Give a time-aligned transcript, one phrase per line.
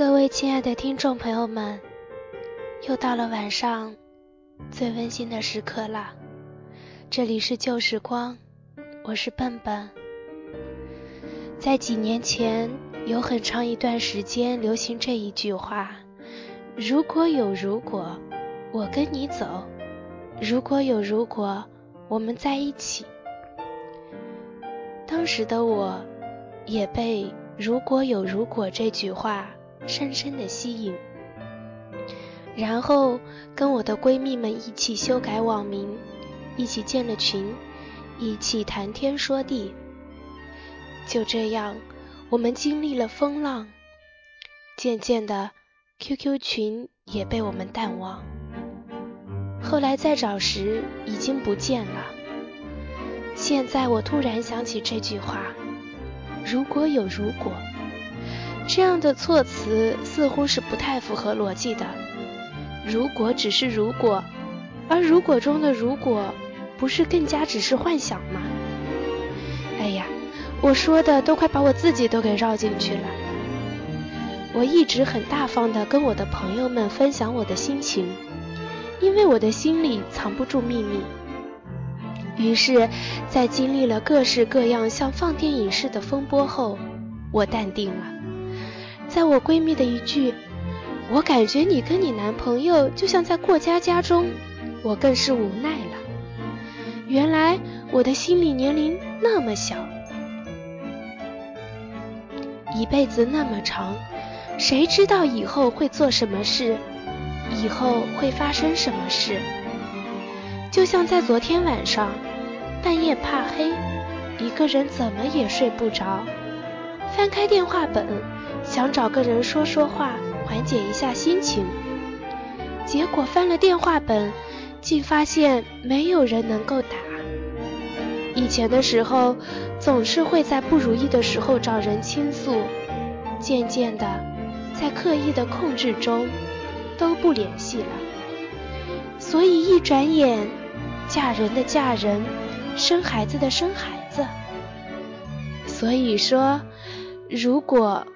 [0.00, 1.78] 各位亲爱的听众朋友们，
[2.88, 3.94] 又到了晚上
[4.70, 6.14] 最温馨的时刻了。
[7.10, 8.34] 这里是旧时光，
[9.04, 9.90] 我是笨笨。
[11.58, 12.70] 在几年前，
[13.04, 15.94] 有很长一段时间流行这一句话
[16.74, 18.18] ：“如果有如果，
[18.72, 19.66] 我跟你走；
[20.40, 21.62] 如果有如果，
[22.08, 23.04] 我们在一起。”
[25.06, 26.02] 当时的我，
[26.64, 29.46] 也被“如果有如果”这句话。
[29.86, 30.94] 深深的吸引，
[32.56, 33.18] 然后
[33.54, 35.98] 跟我的闺蜜们一起修改网名，
[36.56, 37.54] 一起建了群，
[38.18, 39.74] 一起谈天说地。
[41.06, 41.74] 就这样，
[42.28, 43.66] 我们经历了风浪，
[44.76, 45.50] 渐渐的
[45.98, 48.22] ，QQ 群也被我们淡忘。
[49.62, 52.04] 后来再找时，已经不见了。
[53.34, 55.40] 现在我突然想起这句话：
[56.44, 57.52] 如果有如果。
[58.72, 61.84] 这样的措辞似乎是不太符合逻辑的。
[62.86, 64.22] 如果只是如果，
[64.88, 66.32] 而如果中的如果，
[66.78, 68.40] 不是更加只是幻想吗？
[69.80, 70.06] 哎呀，
[70.60, 73.00] 我说的都快把我自己都给绕进去了。
[74.52, 78.06] 我一直很大方的跟我的朋友们分享我的心情，
[79.00, 81.00] 因为我的心里藏不住秘密。
[82.36, 82.88] 于是，
[83.28, 86.78] 在经历了各式各样像放电影似的风波后，
[87.32, 88.19] 我淡定了。
[89.10, 90.32] 在我闺蜜的一句
[91.10, 94.30] “我感觉你跟你男朋友就像在过家家”中，
[94.84, 95.96] 我更是无奈了。
[97.08, 97.58] 原来
[97.90, 99.74] 我的心理年龄那么小，
[102.76, 103.96] 一辈子那么长，
[104.58, 106.76] 谁知道以后会做什么事，
[107.60, 109.40] 以后会发生什么事？
[110.70, 112.12] 就像在昨天晚上，
[112.80, 113.72] 半夜怕黑，
[114.38, 116.24] 一个人怎么也睡不着，
[117.16, 118.06] 翻开电话本。
[118.62, 120.12] 想找个人说说话，
[120.44, 121.64] 缓解一下心情，
[122.86, 124.32] 结果翻了电话本，
[124.80, 126.88] 竟发现没有人能够打。
[128.34, 129.36] 以前的时候，
[129.78, 132.62] 总是会在不如意的时候找人倾诉，
[133.40, 134.06] 渐渐的，
[134.74, 136.28] 在刻意的控制中，
[136.96, 137.86] 都不联系了。
[139.18, 140.48] 所以一转眼，
[141.08, 142.22] 嫁人的嫁人，
[142.76, 144.24] 生孩子的生孩子。
[145.66, 146.60] 所以说，
[147.28, 148.06] 如果。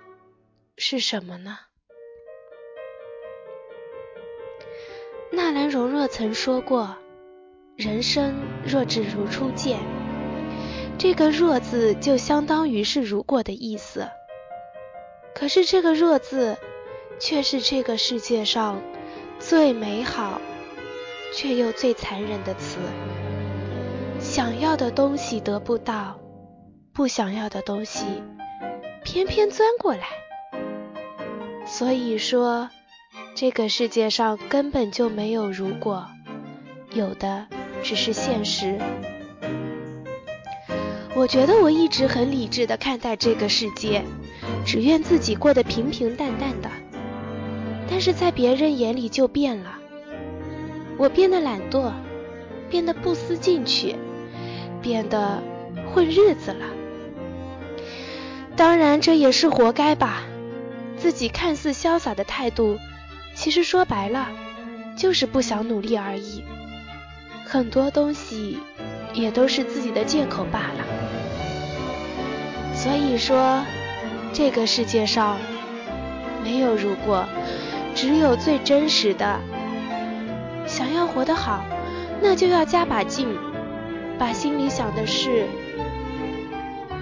[0.76, 1.58] 是什么呢？
[5.30, 6.96] 纳兰容若曾说过
[7.76, 9.80] ：“人生若只如初见。”
[10.98, 14.08] 这个“若”字就相当于是“如果”的意思。
[15.34, 16.56] 可是这个“若”字，
[17.18, 18.82] 却是这个世界上
[19.38, 20.40] 最美好
[21.32, 22.78] 却又最残忍的词。
[24.20, 26.20] 想要的东西得不到，
[26.92, 28.04] 不想要的东西
[29.04, 30.23] 偏偏钻过来。
[31.76, 32.70] 所以说，
[33.34, 36.06] 这个世界上根本就没有如果，
[36.92, 37.48] 有的
[37.82, 38.78] 只是现实。
[41.16, 44.04] 我觉得我一直很理智的看待这个世界，
[44.64, 46.70] 只愿自己过得平平淡淡的。
[47.90, 49.74] 但是在别人眼里就变了，
[50.96, 51.90] 我变得懒惰，
[52.70, 53.96] 变得不思进取，
[54.80, 55.42] 变得
[55.92, 56.66] 混日子了。
[58.54, 60.22] 当然，这也是活该吧。
[61.04, 62.78] 自己看似潇洒的态度，
[63.34, 64.26] 其实说白了，
[64.96, 66.42] 就是不想努力而已。
[67.44, 68.58] 很多东西
[69.12, 70.84] 也都是自己的借口罢了。
[72.74, 73.62] 所以说，
[74.32, 75.36] 这个世界上
[76.42, 77.26] 没有如果，
[77.94, 79.38] 只有最真实的。
[80.66, 81.66] 想要活得好，
[82.22, 83.28] 那就要加把劲，
[84.18, 85.44] 把心里想的事，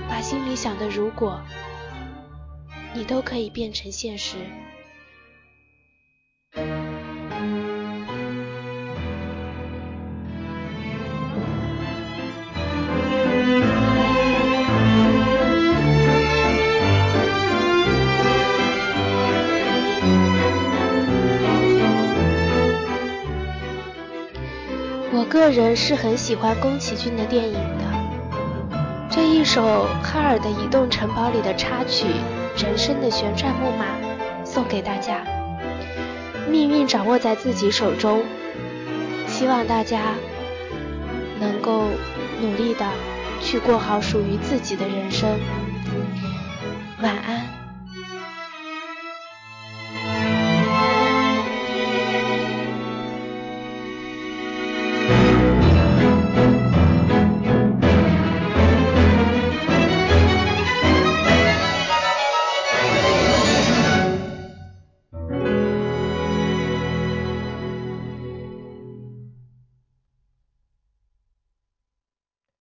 [0.09, 1.41] 把心里想的如果。
[2.95, 4.37] 你都可以变成现实。
[25.15, 28.02] 我个人是很喜欢宫崎骏的电影的，
[29.15, 32.07] 这一首哈尔的移动城堡里的插曲。
[32.57, 33.85] 人生的旋转木马
[34.45, 35.23] 送给大家。
[36.49, 38.23] 命运掌握在自己手中，
[39.27, 40.15] 希望大家
[41.39, 41.89] 能够
[42.41, 42.87] 努力的
[43.41, 45.29] 去过好属于自己的人生。
[47.03, 47.62] 晚安。